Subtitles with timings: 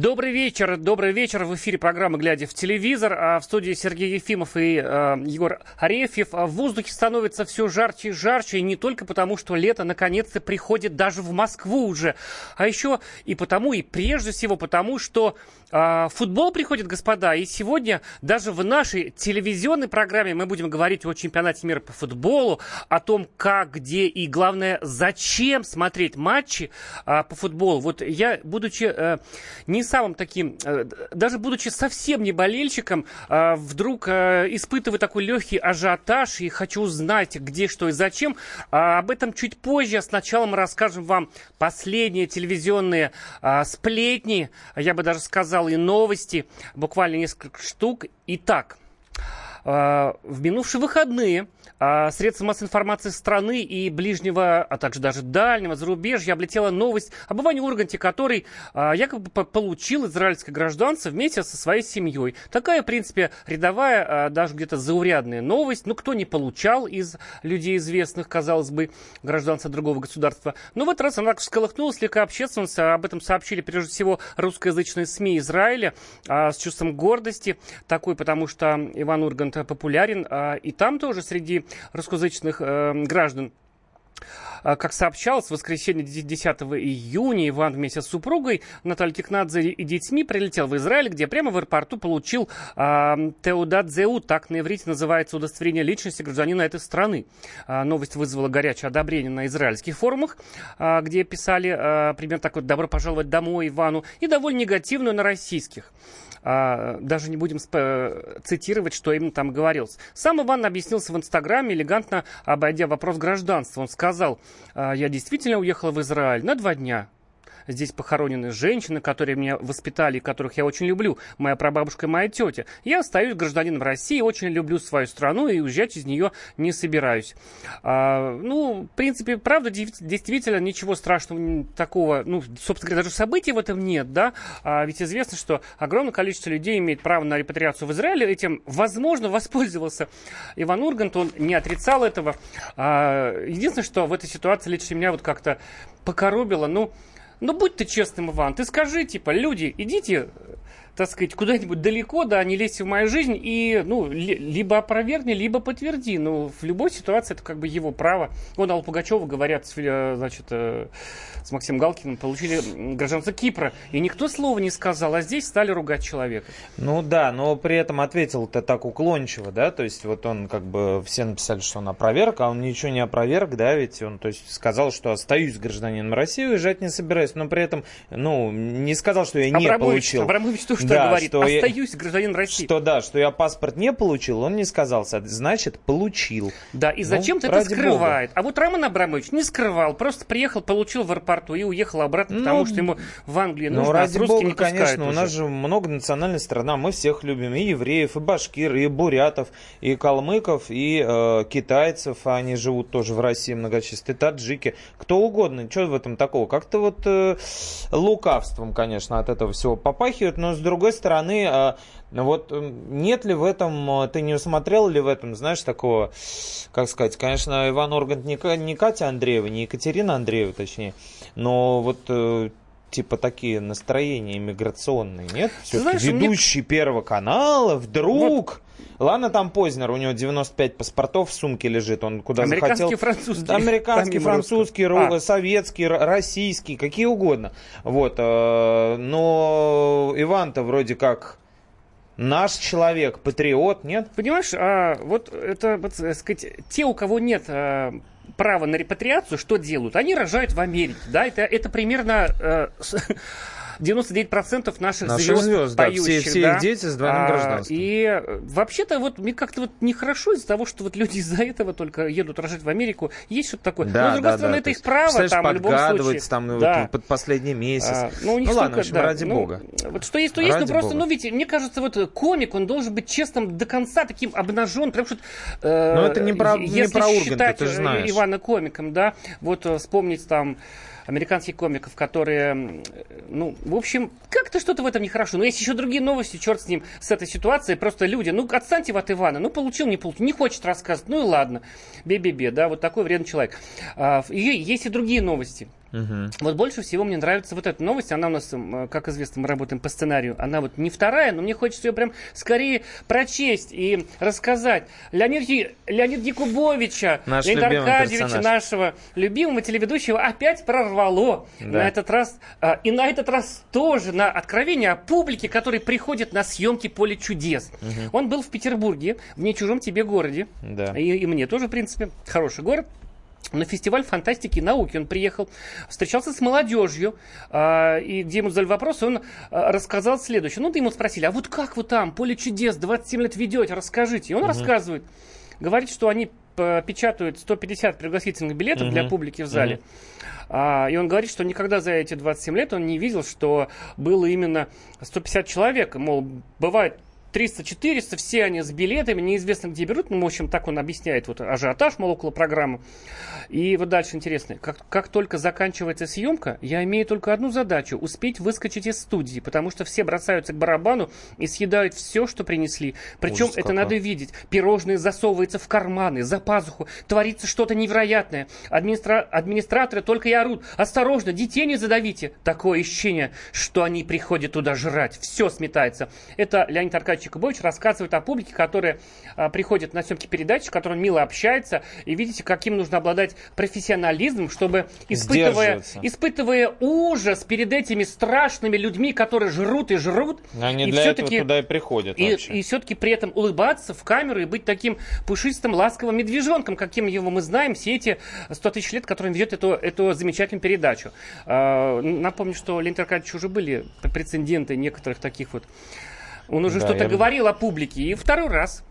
[0.00, 1.44] Добрый вечер, добрый вечер.
[1.44, 3.12] В эфире программы «Глядя в телевизор».
[3.12, 6.28] А в студии Сергей Ефимов и э, Егор Арефьев.
[6.32, 8.56] А в воздухе становится все жарче и жарче.
[8.56, 12.14] И не только потому, что лето наконец-то приходит даже в Москву уже.
[12.56, 15.36] А еще и потому, и прежде всего потому, что
[15.70, 17.34] э, футбол приходит, господа.
[17.34, 22.58] И сегодня даже в нашей телевизионной программе мы будем говорить о чемпионате мира по футболу.
[22.88, 26.70] О том, как, где и, главное, зачем смотреть матчи
[27.04, 27.80] э, по футболу.
[27.80, 28.84] Вот я, будучи...
[28.84, 29.18] Э,
[29.66, 35.58] не самым таким, э, даже будучи совсем не болельщиком, э, вдруг э, испытываю такой легкий
[35.58, 38.36] ажиотаж и хочу узнать, где, что и зачем.
[38.70, 39.98] А об этом чуть позже.
[39.98, 43.12] А сначала мы расскажем вам последние телевизионные
[43.64, 48.04] сплетни, я бы даже сказал, и новости, буквально несколько штук.
[48.26, 48.78] Итак,
[49.64, 51.48] в минувшие выходные
[51.82, 57.40] а, средства массовой информации страны и ближнего, а также даже дальнего зарубежья облетела новость об
[57.40, 58.44] Иване Урганте, который
[58.74, 62.34] а, якобы получил израильское гражданство вместе со своей семьей.
[62.50, 65.86] Такая, в принципе, рядовая, а, даже где-то заурядная новость.
[65.86, 68.90] Ну, кто не получал из людей известных, казалось бы,
[69.22, 70.54] гражданства другого государства.
[70.74, 72.78] Но в этот раз она всколыхнула слегка общественность.
[72.78, 75.94] Об этом сообщили, прежде всего, русскоязычные СМИ Израиля
[76.28, 77.58] с чувством гордости
[77.88, 80.26] такой, потому что Иван Ургант популярен.
[80.62, 83.52] И там тоже среди русскоязычных э, граждан
[84.20, 90.24] а, как сообщалось, в воскресенье 10 июня Иван вместе с супругой Натальей Тикнадзе и детьми
[90.24, 95.82] прилетел в Израиль, где прямо в аэропорту получил э, Теудадзеу, так на иврите называется удостоверение
[95.82, 97.26] личности гражданина этой страны.
[97.66, 100.36] Э, новость вызвала горячее одобрение на израильских форумах,
[100.78, 105.22] э, где писали э, примерно так вот «добро пожаловать домой Ивану» и довольно негативную на
[105.22, 105.92] российских.
[106.42, 109.98] А, даже не будем цитировать, что именно там говорилось.
[110.14, 113.82] Сам Иван объяснился в Инстаграме, элегантно обойдя вопрос гражданства.
[113.82, 114.38] Он сказал, «А,
[114.74, 117.08] я действительно уехал в Израиль на два дня.
[117.70, 121.18] Здесь похоронены женщины, которые меня воспитали, которых я очень люблю.
[121.38, 122.66] Моя прабабушка и моя тетя.
[122.84, 127.34] Я остаюсь гражданином России, очень люблю свою страну и уезжать из нее не собираюсь.
[127.82, 133.58] А, ну, в принципе, правда, действительно, ничего страшного такого, ну, собственно говоря, даже событий в
[133.58, 134.32] этом нет, да.
[134.62, 138.30] А, ведь известно, что огромное количество людей имеет право на репатриацию в Израиле.
[138.30, 140.08] Этим, возможно, воспользовался
[140.56, 142.36] Иван Ургант, он не отрицал этого.
[142.76, 145.58] А, единственное, что в этой ситуации лично меня вот как-то
[146.04, 146.92] покоробило, ну,
[147.40, 150.28] ну, будь ты честным, Иван, ты скажи, типа, люди, идите
[150.96, 155.60] так сказать, куда-нибудь далеко, да, не лезь в мою жизнь и, ну, либо опровергни, либо
[155.60, 156.18] подтверди.
[156.18, 158.30] Ну, в любой ситуации это как бы его право.
[158.56, 160.86] Вон Алла Пугачева, говорят, значит, э,
[161.44, 163.72] с Максимом Галкиным получили гражданство Кипра.
[163.92, 166.46] И никто слова не сказал, а здесь стали ругать человека.
[166.76, 171.02] Ну да, но при этом ответил-то так уклончиво, да, то есть вот он как бы,
[171.04, 174.50] все написали, что он опроверг, а он ничего не опроверг, да, ведь он, то есть
[174.50, 179.38] сказал, что остаюсь гражданином России, уезжать не собираюсь, но при этом, ну, не сказал, что
[179.38, 180.22] я не Абрамович, получил.
[180.22, 182.64] Абрамович что да, говорит, что остаюсь я, гражданин России.
[182.64, 186.52] Что да, что я паспорт не получил, он не сказал, значит, получил.
[186.72, 188.30] Да, и зачем-то ну, это скрывает.
[188.30, 188.40] Бога.
[188.40, 192.42] А вот Роман Абрамович не скрывал, просто приехал, получил в аэропорту и уехал обратно, ну,
[192.42, 192.96] потому что ему
[193.26, 195.10] в Англии нужно, ну, ради а бога, не конечно, уже.
[195.10, 199.48] у нас же многонациональная страна, мы всех любим, и евреев, и башкир, и бурятов,
[199.80, 205.68] и калмыков, и э, китайцев, а они живут тоже в России многочисленные, таджики, кто угодно,
[205.70, 206.46] что в этом такого?
[206.46, 207.36] Как-то вот э,
[207.92, 211.76] лукавством, конечно, от этого всего попахивает, но с другой стороны, а,
[212.10, 216.12] вот нет ли в этом, а, ты не усмотрел ли в этом, знаешь, такого,
[216.72, 220.94] как сказать, конечно, Иван Ургант не, не Катя Андреева, не Екатерина Андреева, точнее,
[221.34, 222.50] но вот э,
[222.90, 225.52] типа такие настроения иммиграционные, нет?
[225.62, 226.66] Все-таки ведущий мне...
[226.68, 228.46] Первого канала вдруг...
[228.46, 228.62] Вот
[228.98, 232.98] Ладно, там Познер, у него 95 паспортов в сумке лежит, он куда Американский, захотел.
[232.98, 233.52] французский.
[233.52, 235.20] Американский, французский, а.
[235.20, 237.52] советский, российский, какие угодно.
[237.84, 241.38] Вот, э, но Иван-то вроде как
[242.20, 244.10] наш человек, патриот, нет?
[244.14, 247.94] Понимаешь, а, вот это, вот, сказать, те, у кого нет а,
[248.36, 249.96] права на репатриацию, что делают?
[249.96, 252.26] Они рожают в Америке, да, это, это примерно...
[252.40, 252.70] А,
[253.80, 256.04] 99% наших, наших звезд, звезд поющих.
[256.04, 256.54] Да, все, все да?
[256.54, 257.76] их дети с двойным а, гражданством.
[257.78, 261.72] И э, вообще-то вот мне как-то вот нехорошо из-за того, что вот люди из-за этого
[261.72, 263.10] только едут рожать в Америку.
[263.28, 263.86] Есть что-то такое.
[263.86, 264.60] Да, Но, с другой да, стороны, да.
[264.60, 265.28] это их право.
[265.28, 266.20] Там, в любом случае.
[266.28, 266.82] там ну, да.
[266.82, 267.90] вот, под последний месяц.
[267.90, 269.62] А, ну, ну ладно, в общем, да, ради ну, бога.
[269.84, 270.54] Вот что есть, то есть.
[270.54, 271.00] Ради но просто, бога.
[271.00, 274.90] ну, видите, мне кажется, вот комик, он должен быть честным до конца, таким обнажен.
[274.92, 275.16] Потому что,
[275.62, 278.10] э, Но это не про, не про Урганта, ты же знаешь.
[278.10, 280.58] Ивана комиком, да, вот э, вспомнить там
[281.10, 282.82] американских комиков, которые,
[283.28, 285.38] ну, в общем, как-то что-то в этом нехорошо.
[285.38, 287.76] Но есть еще другие новости, черт с ним, с этой ситуацией.
[287.76, 291.24] Просто люди, ну, отстаньте от Ивана, ну, получил, не получил, не хочет рассказывать, ну и
[291.24, 291.62] ладно,
[292.04, 293.58] бе-бе-бе, да, вот такой вредный человек.
[293.96, 295.68] А, и есть и другие новости.
[295.92, 296.30] Угу.
[296.40, 298.12] Вот больше всего мне нравится вот эта новость.
[298.12, 298.54] Она у нас,
[298.90, 300.36] как известно, мы работаем по сценарию.
[300.38, 304.84] Она вот не вторая, но мне хочется ее прям скорее прочесть и рассказать.
[305.12, 308.44] Леонид, Леонид Якубовича, Наш Леонида Аркадьевича, персонаж.
[308.44, 311.46] нашего любимого телеведущего, опять прорвало.
[311.58, 311.66] Да.
[311.66, 316.32] На этот раз, а, и на этот раз тоже на откровение о публике, который приходит
[316.32, 317.70] на съемки «Поле чудес».
[317.80, 318.16] Угу.
[318.16, 320.46] Он был в Петербурге, в не чужом тебе городе.
[320.62, 320.96] Да.
[320.96, 322.86] И, и мне тоже, в принципе, хороший город
[323.52, 324.96] на фестиваль фантастики и науки.
[324.96, 325.48] Он приехал,
[325.88, 327.16] встречался с молодежью,
[327.50, 329.20] э, и где ему задали вопрос, он э,
[329.50, 330.62] рассказал следующее.
[330.62, 334.32] Ну, ты ему спросили, а вот как вы там, поле чудес, 27 лет ведете, расскажите.
[334.32, 334.48] И он угу.
[334.48, 335.04] рассказывает,
[335.60, 338.92] говорит, что они печатают 150 пригласительных билетов угу.
[338.92, 339.76] для публики в зале.
[339.76, 339.82] Угу.
[340.52, 344.26] А, и он говорит, что никогда за эти 27 лет он не видел, что было
[344.26, 344.68] именно
[345.00, 345.94] 150 человек.
[345.94, 346.26] Мол,
[346.58, 346.98] бывает
[347.32, 350.10] 300-400, все они с билетами, неизвестно где берут.
[350.10, 352.80] Ну, в общем, так он объясняет вот ажиотаж, мол, около программы.
[353.48, 354.56] И вот дальше интересно.
[354.56, 359.70] Как, как только заканчивается съемка, я имею только одну задачу– успеть выскочить из студии, потому
[359.70, 362.94] что все бросаются к барабану и съедают все, что принесли.
[363.20, 363.74] Причем Ужас это какой.
[363.74, 364.30] надо видеть.
[364.50, 366.88] Пирожные засовываются в карманы, за пазуху.
[367.08, 368.46] Творится что-то невероятное.
[368.68, 369.20] Администра...
[369.20, 370.64] Администраторы только и орут.
[370.76, 372.32] Осторожно, детей не задавите.
[372.44, 375.18] Такое ощущение, что они приходят туда жрать.
[375.18, 376.08] Все сметается.
[376.36, 378.98] Это Леонид Аркадьевич Якубович рассказывает о публике, которая
[379.36, 381.82] а, приходит на съемки передач, с которой он мило общается.
[382.04, 389.50] И видите, каким нужно обладать профессионализмом, чтобы, испытывая, испытывая ужас перед этими страшными людьми, которые
[389.50, 392.18] жрут и жрут, Они и для этого туда и приходят.
[392.18, 397.06] И, и все-таки при этом улыбаться в камеру и быть таким пушистым, ласковым медвежонком, каким
[397.06, 398.18] его мы знаем все эти
[398.50, 401.12] 100 тысяч лет, которые он ведет эту, эту замечательную передачу.
[401.46, 405.64] А, напомню, что Леонид Аркадьевич уже были прецеденты некоторых таких вот
[406.50, 407.10] он уже да, что-то я...
[407.10, 408.02] говорил о публике.
[408.02, 408.82] И второй раз.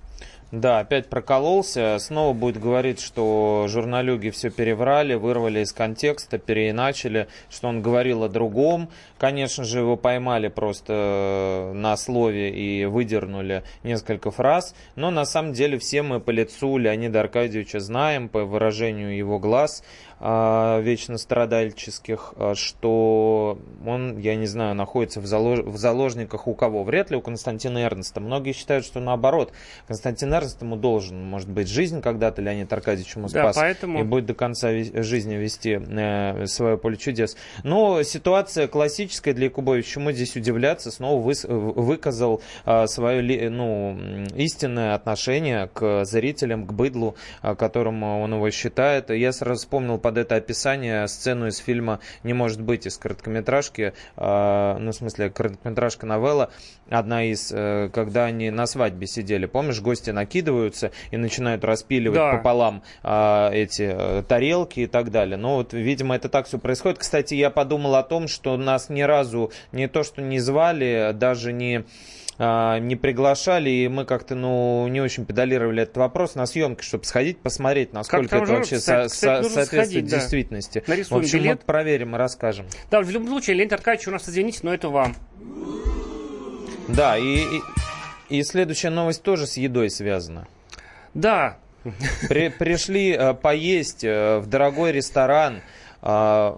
[0.52, 1.98] Да, опять прокололся.
[2.00, 8.30] Снова будет говорить, что журналюги все переврали, вырвали из контекста, переиначили, что он говорил о
[8.30, 8.90] другом.
[9.20, 14.74] Конечно же, его поймали просто на слове и выдернули несколько фраз.
[14.96, 19.84] Но на самом деле все мы по лицу Леонида Аркадьевича знаем, по выражению его глаз.
[20.22, 25.60] А, вечно страдальческих, а, что он, я не знаю, находится в, залож...
[25.60, 26.84] в заложниках у кого?
[26.84, 28.20] Вряд ли у Константина Эрнста.
[28.20, 29.54] Многие считают, что наоборот.
[29.88, 33.56] Константин Эрнст ему должен, может быть, жизнь когда-то Леонид Аркадьевич ему спас.
[33.56, 34.02] Да, поэтому...
[34.02, 37.38] И будет до конца жизни вести э, свое поле чудес.
[37.64, 39.90] Но ситуация классическая для Якубовича.
[39.90, 40.92] Чему здесь удивляться?
[40.92, 41.34] Снова вы...
[41.48, 43.98] выказал э, свое ну,
[44.36, 49.10] истинное отношение к зрителям, к быдлу, которым он его считает.
[49.12, 54.78] Я сразу вспомнил под это описание сцену из фильма «Не может быть» из короткометражки, э,
[54.80, 56.50] ну, в смысле, короткометражка новелла,
[56.90, 62.38] одна из, э, когда они на свадьбе сидели, помнишь, гости накидываются и начинают распиливать да.
[62.38, 65.38] пополам э, эти э, тарелки и так далее.
[65.38, 66.98] Ну, вот, видимо, это так все происходит.
[66.98, 71.54] Кстати, я подумал о том, что нас ни разу не то, что не звали, даже
[71.54, 71.86] не
[72.40, 77.40] не приглашали, и мы как-то, ну, не очень педалировали этот вопрос на съемке, чтобы сходить,
[77.40, 80.84] посмотреть, насколько это вообще кстати, со, кстати, соответствует сходить, действительности.
[80.88, 80.96] Да.
[80.96, 81.58] В общем, билет.
[81.58, 82.66] вот проверим и расскажем.
[82.90, 85.16] Да, в любом случае, Леонид Аркадьевич, у нас, извините, но это вам.
[86.88, 87.62] Да, и, и,
[88.30, 90.48] и следующая новость тоже с едой связана.
[91.14, 91.58] Да.
[92.30, 96.56] При, пришли э, поесть э, в дорогой ресторан а, который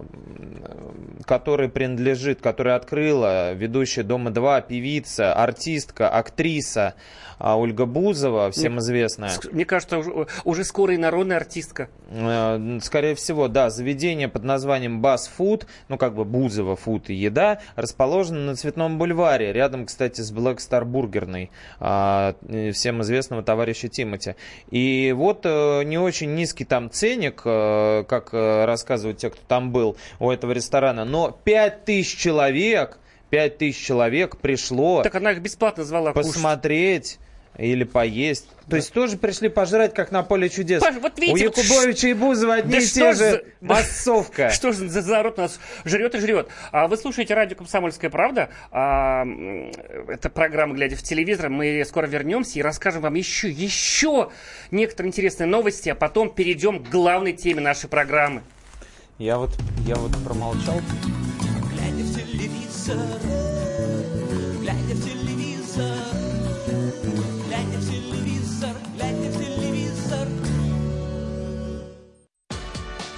[1.68, 6.94] принадлежит, который открыла ведущая Дома-2, певица, артистка, актриса
[7.42, 9.32] а Ольга Бузова, всем известная.
[9.50, 11.88] Мне кажется, уже, уже скоро и народная артистка.
[12.08, 13.68] Э, скорее всего, да.
[13.68, 18.96] Заведение под названием Бас Фуд, ну как бы Бузова Фуд и еда, расположено на Цветном
[18.96, 22.36] бульваре, рядом, кстати, с Black Star бургерной, а,
[22.72, 24.36] всем известного товарища Тимати.
[24.70, 29.96] И вот э, не очень низкий там ценник, э, как рассказывают те, кто там был
[30.20, 35.02] у этого ресторана, но 5000 человек 5000 человек пришло.
[35.02, 37.14] Так она их бесплатно звала посмотреть.
[37.14, 38.48] Кушать или поесть.
[38.68, 40.80] То есть тоже пришли пожрать, как на поле чудес.
[40.80, 43.42] Паш, вот видите, У Якубовича и Бузова одни да и те же за...
[43.60, 44.50] массовка.
[44.50, 46.48] Что же за народ нас жрет и жрет?
[46.70, 48.50] А вы слушаете радио «Комсомольская правда».
[48.70, 49.26] А,
[50.08, 51.50] это программа «Глядя в телевизор».
[51.50, 54.30] Мы скоро вернемся и расскажем вам еще, еще
[54.70, 58.42] некоторые интересные новости, а потом перейдем к главной теме нашей программы.
[59.18, 59.50] Я вот,
[59.86, 60.80] я вот промолчал.
[61.70, 62.96] Глядя в телевизор,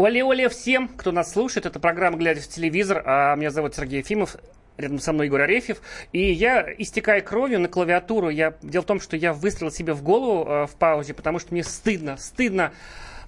[0.00, 1.66] Оле-оле всем, кто нас слушает.
[1.66, 3.02] Это программа «Глядя в телевизор».
[3.04, 4.36] А меня зовут Сергей Ефимов.
[4.78, 5.82] Рядом со мной Егор Арефьев.
[6.12, 8.54] И я, истекая кровью на клавиатуру, я...
[8.62, 11.62] дело в том, что я выстрелил себе в голову э, в паузе, потому что мне
[11.62, 12.72] стыдно, стыдно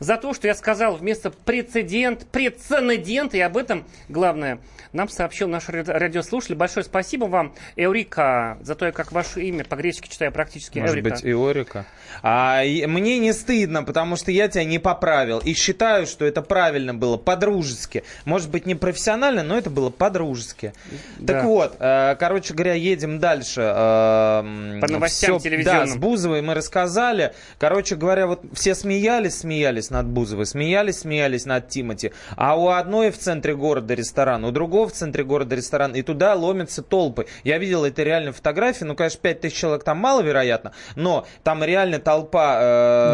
[0.03, 4.59] за то, что я сказал вместо прецедент, прецедент, и об этом, главное,
[4.93, 6.55] нам сообщил наш ради- радиослушатель.
[6.55, 11.11] Большое спасибо вам, Эурика, за то, как ваше имя по-гречески читаю практически Может Эурика.
[11.15, 11.87] быть, Иорика.
[12.23, 15.39] А, и мне не стыдно, потому что я тебя не поправил.
[15.39, 18.05] И считаю, что это правильно было, по-дружески.
[18.25, 20.73] Может быть, не профессионально, но это было по-дружески.
[21.19, 21.35] Да.
[21.35, 23.61] Так вот, э, короче говоря, едем дальше.
[23.63, 25.87] Э, По новостям всё- телевизионным.
[25.87, 27.33] Да, с Бузовой мы рассказали.
[27.59, 32.13] Короче говоря, вот все смеялись, смеялись над Бузовой, смеялись, смеялись над Тимати.
[32.37, 36.35] А у одной в центре города ресторан, у другого в центре города ресторан, и туда
[36.35, 37.27] ломятся толпы.
[37.45, 42.59] Я видел это реально фотографии, ну, конечно, 5000 человек там маловероятно, но там реально толпа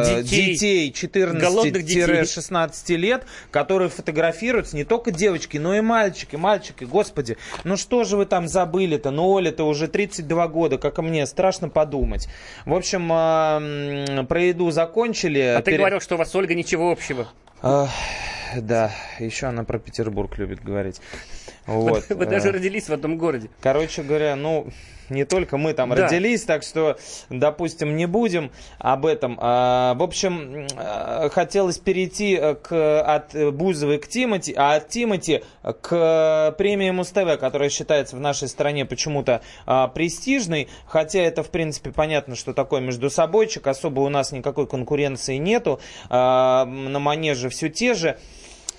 [0.07, 0.93] э, Детей.
[0.93, 0.95] детей,
[1.41, 2.03] Голодных детей.
[2.05, 8.17] 14-16 лет, которые фотографируются, не только девочки, но и мальчики, мальчики, господи, ну что же
[8.17, 12.29] вы там забыли-то, ну Оля-то уже 32 года, как и мне, страшно подумать.
[12.65, 15.41] В общем, э, про еду закончили.
[15.41, 17.27] А ты Пере- говорил, что у вас, Ольга, ничего общего.
[17.63, 17.91] Ах,
[18.55, 21.01] Да, еще она про Петербург любит говорить.
[21.67, 22.07] Вот.
[22.11, 23.49] Вы э, даже родились в одном городе.
[23.63, 24.69] Короче говоря, ну,
[25.11, 26.05] не только мы там Да.
[26.05, 26.97] родились, так что,
[27.31, 29.39] допустим, не будем об этом.
[29.41, 35.43] А, в общем, э, хотелось перейти э, к, от Бузовой к Тимати, а от Тимати
[35.63, 41.91] к премии Муз-ТВ, которая считается в нашей стране почему-то а, престижной, хотя это, в принципе,
[41.91, 47.69] понятно, что такое между собойчик, особо у нас никакой конкуренции нету, а, на манеже все
[47.69, 48.19] те же.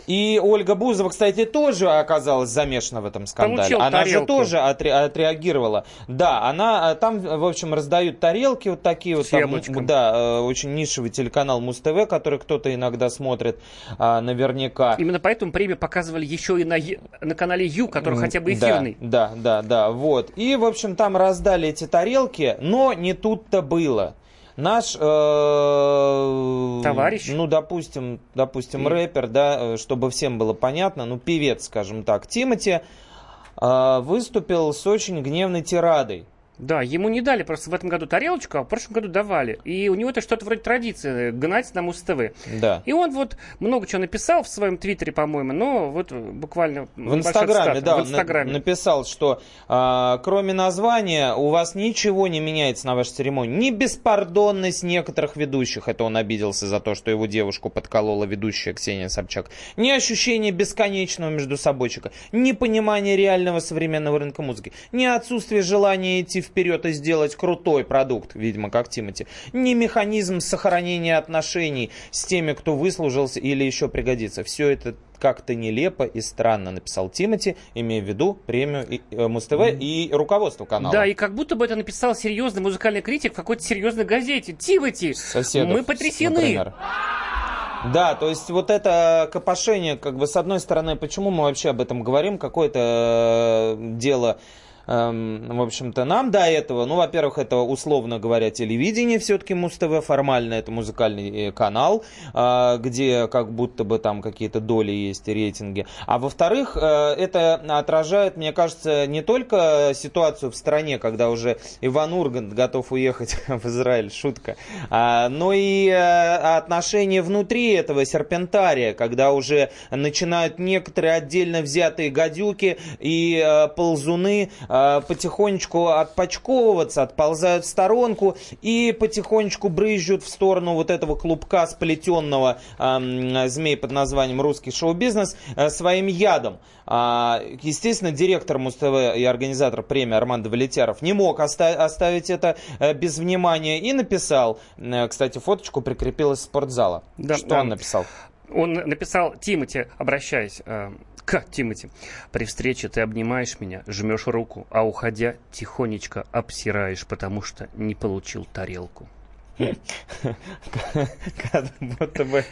[0.09, 3.57] И Ольга Бузова, кстати, тоже оказалась замешана в этом скандале.
[3.57, 4.19] Получил она тарелку.
[4.19, 5.85] же тоже отре- отреагировала.
[6.07, 9.29] Да, она э, там, в общем, раздают тарелки вот такие вот.
[9.29, 13.59] Там, да, э, очень нишевый телеканал Муз-ТВ, который кто-то иногда смотрит,
[13.99, 14.95] а, наверняка.
[14.95, 16.77] Именно поэтому премию показывали еще и на,
[17.21, 18.97] на канале Ю, который хотя бы да, эфирный.
[18.99, 20.31] Да, да, да, вот.
[20.35, 24.15] И, в общем, там раздали эти тарелки, но не тут-то было.
[24.59, 27.27] Наш э, Товарищ?
[27.29, 32.27] ну допустим, допустим, И- рэпер, да, э, чтобы всем было понятно, ну певец, скажем так,
[32.27, 32.81] Тимати
[33.61, 36.25] э, выступил с очень гневной тирадой.
[36.59, 39.59] Да, ему не дали просто в этом году тарелочку, а в прошлом году давали.
[39.63, 42.33] И у него это что-то вроде традиции, гнать на Муз-ТВ.
[42.59, 42.83] Да.
[42.85, 46.89] И он вот много чего написал в своем твиттере, по-моему, но вот буквально...
[46.97, 48.51] В Инстаграме, да, в Инстаграме.
[48.51, 53.55] написал, что а, кроме названия у вас ничего не меняется на вашей церемонии.
[53.55, 59.07] Ни беспардонность некоторых ведущих, это он обиделся за то, что его девушку подколола ведущая Ксения
[59.07, 66.21] Собчак, ни ощущение бесконечного между собойчика, ни понимание реального современного рынка музыки, ни отсутствие желания
[66.21, 72.53] идти вперед и сделать крутой продукт, видимо, как Тимати, ни механизм сохранения отношений с теми,
[72.53, 74.43] кто выслужился или еще пригодится.
[74.43, 80.09] Все это как-то нелепо и странно, написал Тимати, имея в виду премию э, Муз-ТВ и
[80.11, 80.93] руководство канала.
[80.93, 84.53] Да, и как будто бы это написал серьезный музыкальный критик в какой-то серьезной газете.
[84.53, 86.35] Тимати, Соседов, мы потрясены.
[86.35, 86.73] например.
[87.93, 91.79] Да, то есть вот это копошение, как бы с одной стороны, почему мы вообще об
[91.79, 94.39] этом говорим, какое-то э, дело,
[94.89, 100.71] в общем-то, нам до этого, ну, во-первых, это, условно говоря, телевидение все-таки Муз-ТВ, формально это
[100.71, 102.03] музыкальный э, канал,
[102.33, 105.85] э, где как будто бы там какие-то доли есть, рейтинги.
[106.07, 112.13] А во-вторых, э, это отражает, мне кажется, не только ситуацию в стране, когда уже Иван
[112.13, 114.55] Ургант готов уехать в Израиль, шутка,
[114.89, 123.67] а, но и отношения внутри этого серпентария, когда уже начинают некоторые отдельно взятые гадюки и
[123.75, 124.49] ползуны
[125.07, 133.77] потихонечку отпочковываться, отползают в сторонку и потихонечку брызжут в сторону вот этого клубка сплетенного змей
[133.77, 136.57] под названием «Русский шоу-бизнес» э, своим ядом.
[136.85, 142.93] А, Естественно, директор Муз-ТВ и организатор премии Армандо Валетяров не мог оста- оставить это э,
[142.93, 147.03] без внимания и написал, э, кстати, фоточку прикрепил из спортзала.
[147.17, 147.61] Да, Что да.
[147.61, 148.05] он написал?
[148.51, 150.61] Он написал Тимати, обращаясь
[151.33, 151.89] э, К, Тимати,
[152.31, 158.45] при встрече ты обнимаешь меня, жмешь руку, а уходя тихонечко обсираешь, потому что не получил
[158.45, 159.07] тарелку.
[161.51, 162.45] Как будто бы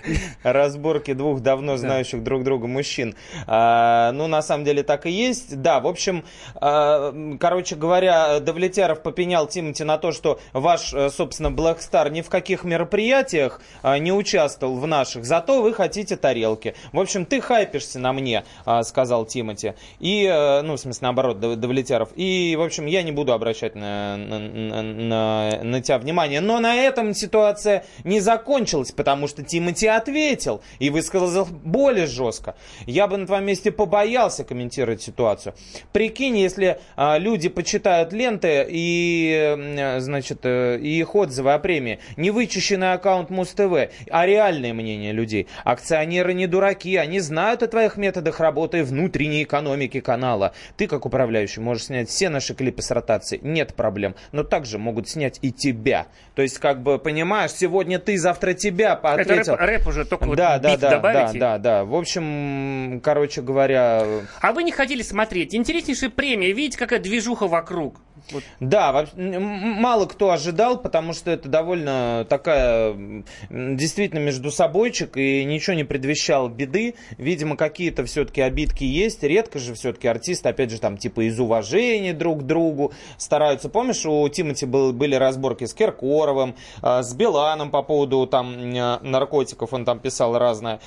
[0.43, 3.15] разборки двух давно знающих друг друга мужчин.
[3.45, 5.61] А, ну, на самом деле так и есть.
[5.61, 11.47] Да, в общем, а, короче говоря, Давлетяров попенял Тимати на то, что ваш, э, собственно,
[11.47, 16.75] Black Star ни в каких мероприятиях а, не участвовал в наших, зато вы хотите тарелки.
[16.91, 18.43] В общем, ты хайпишься на мне,
[18.83, 19.73] сказал Тимати.
[19.99, 22.09] И, э, ну, в смысле, наоборот, Давлетяров.
[22.15, 26.41] И, в общем, я не буду обращать на, на, на, на тебя внимание.
[26.41, 32.55] Но на это этом ситуация не закончилась, потому что Тимати ответил и высказал более жестко.
[32.85, 35.53] Я бы на твоем месте побоялся комментировать ситуацию.
[35.93, 42.31] Прикинь, если а, люди почитают ленты и, значит, э, и их отзывы о премии, не
[42.31, 45.47] вычищенный аккаунт Муз-ТВ, а реальное мнение людей.
[45.63, 50.53] Акционеры не дураки, они знают о твоих методах работы внутренней экономики канала.
[50.77, 55.07] Ты, как управляющий, можешь снять все наши клипы с ротации, нет проблем, но также могут
[55.09, 56.07] снять и тебя.
[56.35, 59.53] То есть, как бы бы, понимаешь, сегодня ты, завтра тебя ответил.
[59.53, 61.39] Это рэп, рэп уже только да, вот да, бит да, добавить.
[61.39, 61.85] Да, да, да.
[61.85, 64.05] В общем, короче говоря...
[64.41, 65.53] А вы не хотели смотреть?
[65.53, 66.51] Интереснейшая премия.
[66.53, 67.97] Видите, какая движуха вокруг.
[68.31, 68.43] Вот.
[68.59, 75.83] Да, мало кто ожидал, потому что это довольно такая действительно между собойчик и ничего не
[75.83, 76.95] предвещал беды.
[77.17, 79.23] Видимо, какие-то все-таки обидки есть.
[79.23, 83.69] Редко же все-таки артисты, опять же, там типа из уважения друг к другу стараются.
[83.69, 89.73] Помнишь, у Тимати был, были разборки с Киркоровым, а, с Биланом по поводу там наркотиков,
[89.73, 90.79] он там писал разное.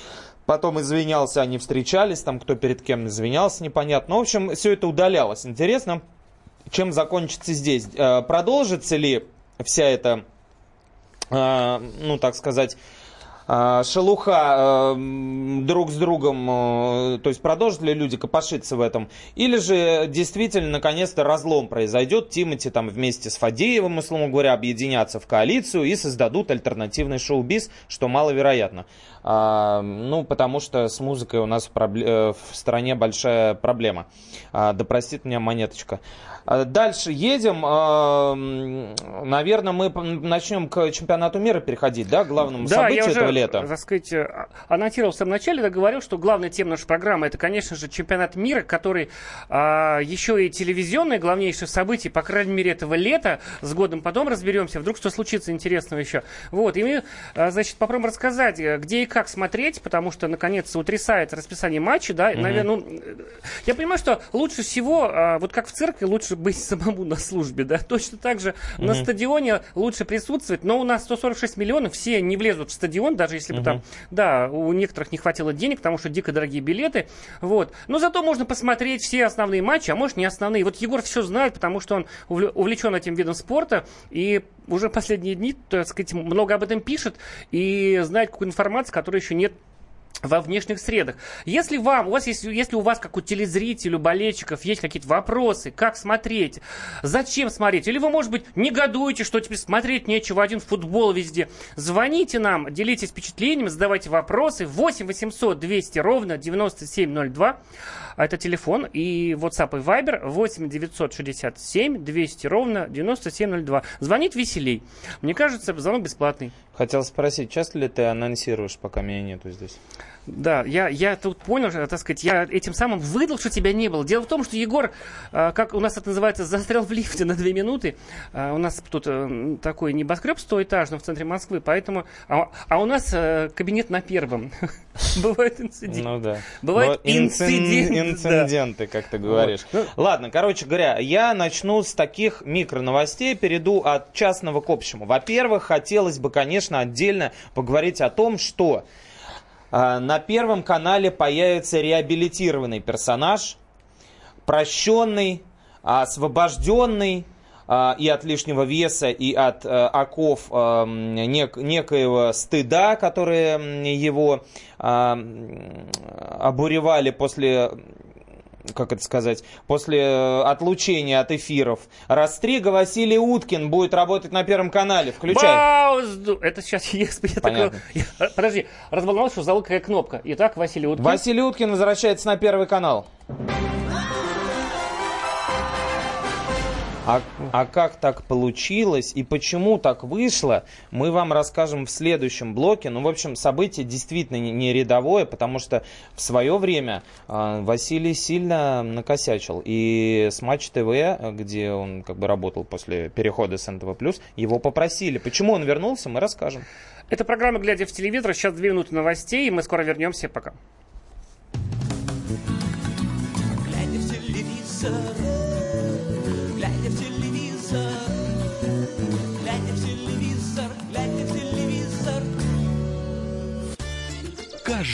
[0.47, 4.16] Потом извинялся, они встречались, там кто перед кем извинялся, непонятно.
[4.16, 5.47] В общем, все это удалялось.
[5.47, 6.02] Интересно,
[6.70, 7.88] чем закончится здесь?
[7.94, 9.24] Э, продолжится ли
[9.64, 10.24] вся эта,
[11.30, 12.76] э, ну так сказать,
[13.49, 20.06] э, шелуха друг с другом, то есть продолжат ли люди копошиться в этом, или же
[20.06, 25.96] действительно наконец-то разлом произойдет, Тимати там вместе с Фадеевым, условно говоря, объединятся в коалицию и
[25.96, 28.86] создадут альтернативный шоу-биз, что маловероятно.
[29.23, 34.06] Ну, потому что с музыкой у нас в, стране большая проблема.
[34.52, 36.00] Да простит меня монеточка.
[36.50, 37.63] А, дальше едем.
[37.65, 43.33] А, наверное, мы начнем к чемпионату мира переходить, да, главному да, событию я этого уже,
[43.33, 43.67] лета.
[43.67, 47.39] так сказать, а, анонсировал в самом начале, да, говорил, что главная тема нашей программы это,
[47.39, 49.11] конечно же, чемпионат мира, который
[49.49, 53.41] а, еще и телевизионное главнейшее событие, по крайней мере, этого лета.
[53.61, 56.23] С годом потом разберемся, вдруг что случится интересного еще.
[56.50, 57.04] Вот, и мы,
[57.35, 62.40] значит, попробуем рассказать, где и как смотреть, потому что, наконец, утрясается расписание матчей, да, mm-hmm.
[62.40, 63.00] наверное, ну,
[63.66, 67.78] я понимаю, что лучше всего, вот как в церкви, лучше быть самому на службе, да,
[67.78, 68.84] точно так же mm-hmm.
[68.84, 73.34] на стадионе лучше присутствовать, но у нас 146 миллионов, все не влезут в стадион, даже
[73.34, 73.64] если бы mm-hmm.
[73.64, 77.06] там, да, у некоторых не хватило денег, потому что дико дорогие билеты,
[77.40, 81.23] вот, но зато можно посмотреть все основные матчи, а может не основные, вот Егор все
[81.23, 86.54] знает, потому что он увлечен этим видом спорта, и уже последние дни, так сказать, много
[86.54, 87.17] об этом пишет,
[87.50, 89.52] и знает какую информацию, которой еще нет
[90.23, 91.17] во внешних средах.
[91.45, 95.71] Если вам, у вас есть, если у вас, как у телезрителей, болельщиков, есть какие-то вопросы,
[95.71, 96.61] как смотреть,
[97.02, 102.39] зачем смотреть, или вы, может быть, негодуете, что теперь смотреть нечего, один футбол везде, звоните
[102.39, 104.67] нам, делитесь впечатлениями, задавайте вопросы.
[104.67, 107.61] 8 800 200 ровно 9702.
[108.17, 113.83] Это телефон и WhatsApp и Viber 8 967 200 ровно 9702.
[114.00, 114.83] Звонит веселей.
[115.23, 116.52] Мне кажется, звонок бесплатный.
[116.75, 119.78] Хотел спросить, часто ли ты анонсируешь, пока меня нету здесь?
[120.26, 124.04] Да, я, я тут понял, так сказать, я этим самым выдал, что тебя не было.
[124.04, 124.92] Дело в том, что Егор,
[125.32, 127.96] а, как у нас это называется, застрял в лифте на две минуты.
[128.32, 132.04] А, у нас тут э, такой небоскреб стоэтажный в центре Москвы, поэтому...
[132.28, 134.52] А, а у нас э, кабинет на первом.
[135.23, 136.02] Бывают инциденты.
[136.02, 136.38] Ну да.
[136.62, 137.99] Бывают инциденты.
[137.99, 139.66] Инциденты, как ты говоришь.
[139.73, 145.06] Ну, Ладно, короче говоря, я начну с таких микроновостей, перейду от частного к общему.
[145.06, 148.84] Во-первых, хотелось бы, конечно, отдельно поговорить о том, что
[149.71, 153.56] на Первом канале появится реабилитированный персонаж,
[154.47, 155.43] прощенный,
[155.83, 157.25] освобожденный
[157.73, 164.43] а, и от лишнего веса, и от э, оков э, некоего стыда, которые его
[164.76, 165.17] а,
[166.41, 167.71] обуревали после
[168.75, 171.80] как это сказать, после э, отлучения от эфиров.
[172.08, 175.12] Растрига Василий Уткин будет работать на Первом канале.
[175.12, 175.44] Включай.
[175.44, 176.38] Паузу.
[176.40, 177.20] Это сейчас есть.
[177.23, 180.20] Я такой, я, подожди, разволновался, что зовут какая кнопка.
[180.25, 181.04] Итак, Василий Уткин.
[181.04, 183.06] Василий Уткин возвращается на Первый канал.
[187.10, 192.88] А, а как так получилось и почему так вышло, мы вам расскажем в следующем блоке.
[192.88, 195.82] Ну, в общем, событие действительно не рядовое, потому что
[196.14, 199.60] в свое время э, Василий сильно накосячил.
[199.64, 203.96] И с Матч ТВ, где он как бы работал после перехода с НТВ+,
[204.36, 205.18] его попросили.
[205.18, 206.62] Почему он вернулся, мы расскажем.
[207.08, 208.34] Это программа «Глядя в телевизор».
[208.34, 210.28] Сейчас две минуты новостей, и мы скоро вернемся.
[210.28, 210.52] Пока.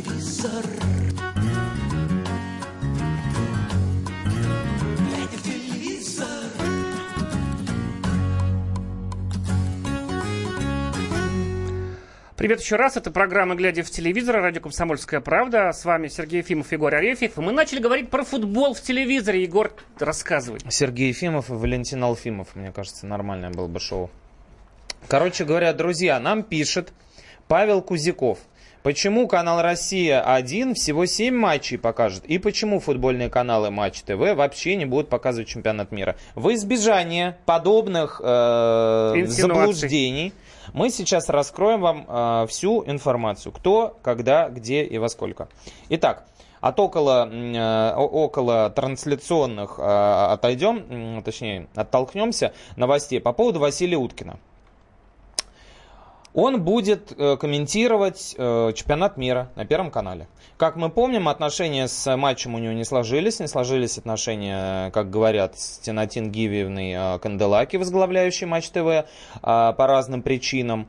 [0.00, 0.64] Телевизор,
[5.10, 6.26] глядя в телевизор.
[12.36, 12.96] Привет еще раз.
[12.96, 15.72] Это программа «Глядя в телевизор», радио «Комсомольская правда».
[15.72, 17.36] С вами Сергей Ефимов, Егор Арефьев.
[17.36, 19.42] Мы начали говорить про футбол в телевизоре.
[19.42, 20.60] Егор, рассказывай.
[20.68, 24.10] Сергей Ефимов и Валентин Алфимов, мне кажется, нормальное было бы шоу.
[25.08, 26.92] Короче говоря, друзья, нам пишет
[27.48, 28.38] Павел Кузяков.
[28.88, 32.24] Почему канал «Россия-1» всего 7 матчей покажет?
[32.24, 36.16] И почему футбольные каналы Матч ТВ вообще не будут показывать чемпионат мира?
[36.34, 40.32] В избежание подобных э, заблуждений
[40.72, 43.52] мы сейчас раскроем вам э, всю информацию.
[43.52, 45.48] Кто, когда, где и во сколько.
[45.90, 46.24] Итак,
[46.62, 54.38] от около, э, около трансляционных э, отойдем, точнее, оттолкнемся новостей по поводу Василия Уткина.
[56.34, 60.28] Он будет э, комментировать э, чемпионат мира на Первом канале.
[60.56, 63.40] Как мы помним, отношения с матчем у него не сложились.
[63.40, 69.06] Не сложились отношения, э, как говорят, с Тинатин Гивиевной Канделаки, возглавляющей Матч ТВ,
[69.40, 70.88] по разным причинам.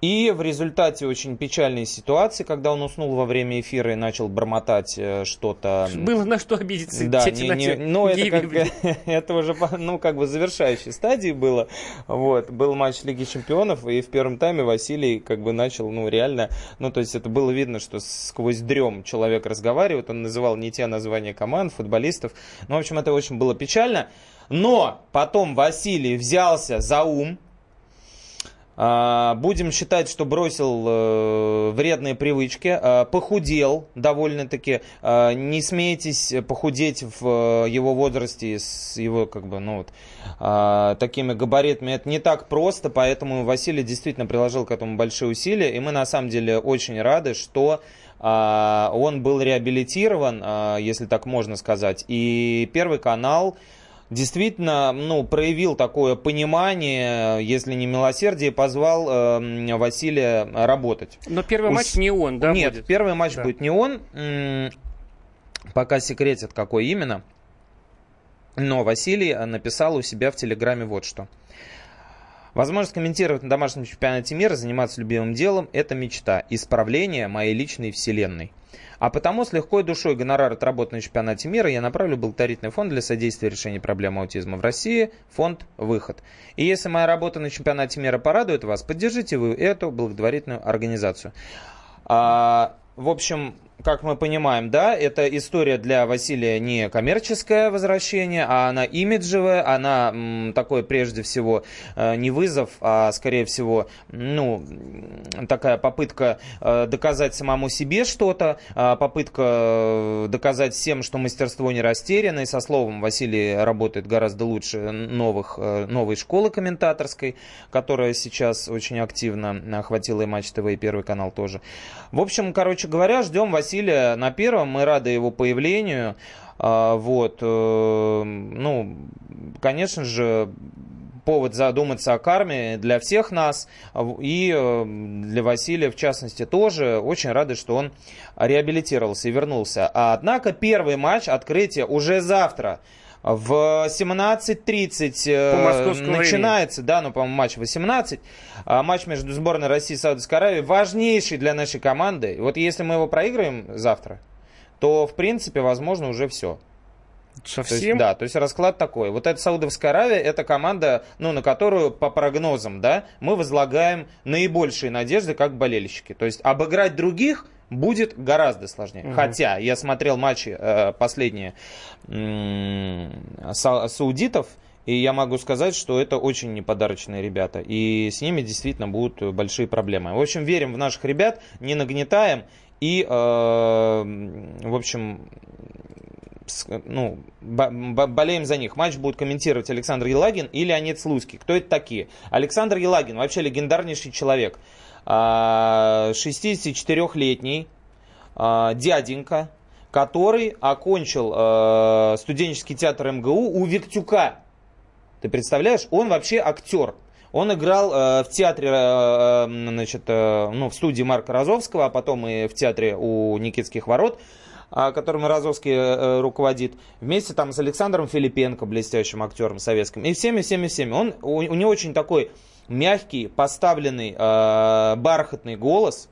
[0.00, 4.94] И в результате очень печальной ситуации, когда он уснул во время эфира и начал бормотать
[4.96, 5.88] э, что-то...
[5.92, 7.08] Было на что обидеться.
[7.08, 8.68] Да, не, не, ну это, как,
[9.06, 11.66] это уже ну, как бы завершающей стадии было.
[12.06, 16.50] Вот, был матч Лиги Чемпионов, и в первом тайме Василий как бы начал, ну, реально,
[16.78, 20.86] ну, то есть это было видно, что сквозь дрем человек разговаривает, он называл не те
[20.86, 22.32] названия команд, футболистов.
[22.68, 24.08] Ну, в общем, это очень было печально.
[24.48, 27.38] Но потом Василий взялся за ум,
[28.78, 34.82] Будем считать, что бросил э, вредные привычки, а, похудел довольно-таки.
[35.02, 39.88] А, не смейтесь похудеть в э, его возрасте с его как бы ну вот
[40.38, 41.90] а, такими габаритами.
[41.90, 46.06] Это не так просто, поэтому Василий действительно приложил к этому большие усилия, и мы на
[46.06, 47.80] самом деле очень рады, что
[48.20, 52.04] а, он был реабилитирован, а, если так можно сказать.
[52.08, 53.56] И Первый канал
[54.10, 59.08] действительно ну, проявил такое понимание, если не милосердие, позвал
[59.40, 61.18] э, Василия работать.
[61.26, 62.86] Но первый Ус- матч не он, да, Нет, будет?
[62.86, 63.42] первый матч Да.
[63.42, 64.00] будет не он.
[65.74, 67.22] Пока секретит, какой именно.
[68.56, 71.28] Но Василий э, написал у себя в Телеграме вот что.
[72.54, 78.50] Возможность комментировать на домашнем чемпионате мира, заниматься любимым делом– это мечта, исправление моей личной вселенной.
[78.98, 82.70] А потому с легкой душой гонорар от работы на чемпионате мира я направлю в благотворительный
[82.70, 86.22] фонд для содействия решению проблемы аутизма в России, фонд «Выход».
[86.56, 91.32] И если моя работа на чемпионате мира порадует вас, поддержите вы эту благотворительную организацию.
[92.04, 98.68] А, в общем, как мы понимаем, да, эта история для Василия не коммерческое возвращение, а
[98.68, 101.62] она имиджевая, она м, такой прежде всего
[101.94, 104.64] э, не вызов, а скорее всего, ну,
[105.48, 111.80] такая попытка э, доказать самому себе что-то, а, попытка э, доказать всем, что мастерство не
[111.80, 117.36] растеряно, и со словом Василий работает гораздо лучше новых, новой школы комментаторской,
[117.70, 121.60] которая сейчас очень активно охватила и Матч ТВ, и Первый канал тоже.
[122.10, 124.68] В общем, короче говоря, ждем Василия на первом.
[124.68, 126.16] Мы рады его появлению.
[126.58, 127.38] А, Вот.
[127.40, 128.96] э, Ну,
[129.60, 130.50] конечно же,
[131.24, 136.98] повод задуматься о карме для всех нас а и э, для Василия в частности тоже.
[136.98, 137.92] Очень рады, что он
[138.36, 139.90] реабилитировался и вернулся.
[139.92, 142.80] А, Однако первый матч открытия уже завтра
[143.22, 148.20] В 17.30 э, начинается, да, ну, по-моему, матч 18.
[148.64, 150.60] а, Матч между сборной России и Саудовской Аравии.
[150.60, 152.36] Важнейший для нашей команды.
[152.38, 154.20] Вот если мы его проиграем завтра,
[154.78, 156.58] то, в принципе, возможно, уже все.
[157.38, 157.98] То есть, Совсем?
[157.98, 159.10] да, то есть расклад такой.
[159.10, 164.90] Вот эта Саудовская Аравия, это команда, ну, на которую, по прогнозам, да, мы возлагаем наибольшие
[164.90, 166.14] надежды как болельщики.
[166.14, 169.12] То есть обыграть других будет гораздо сложнее.
[169.14, 171.54] Хотя я смотрел матчи э, последние
[172.08, 174.46] са- саудитов,
[174.86, 177.60] и я могу сказать, что это очень неподарочные ребята.
[177.60, 180.14] И с ними действительно будут большие проблемы.
[180.14, 182.44] В общем, верим в наших ребят, не нагнетаем.
[182.80, 185.28] И, э, в общем,
[186.86, 188.76] ну, бо- бо- болеем за них.
[188.76, 191.38] Матч будет комментировать Александр Елагин и Леонид Слуцкий.
[191.38, 192.08] Кто это такие?
[192.30, 194.58] Александр Елагин, вообще легендарнейший человек.
[195.10, 197.66] А, 64-летний
[198.36, 199.48] а, дяденька,
[199.90, 204.40] который окончил а, студенческий театр МГУ у Виктюка.
[205.22, 205.88] Ты представляешь?
[205.90, 206.94] Он вообще актер.
[207.32, 211.90] Он играл э, в театре, э, э, значит, э, ну, в студии Марка Розовского, а
[211.90, 214.18] потом и в театре у Никитских ворот,
[214.70, 220.40] а, которым Розовский э, руководит, вместе там с Александром Филипенко, блестящим актером советским, и всеми,
[220.40, 220.92] всеми, всеми.
[220.92, 222.30] Он, у, у него очень такой
[222.68, 226.08] мягкий, поставленный, э, бархатный голос,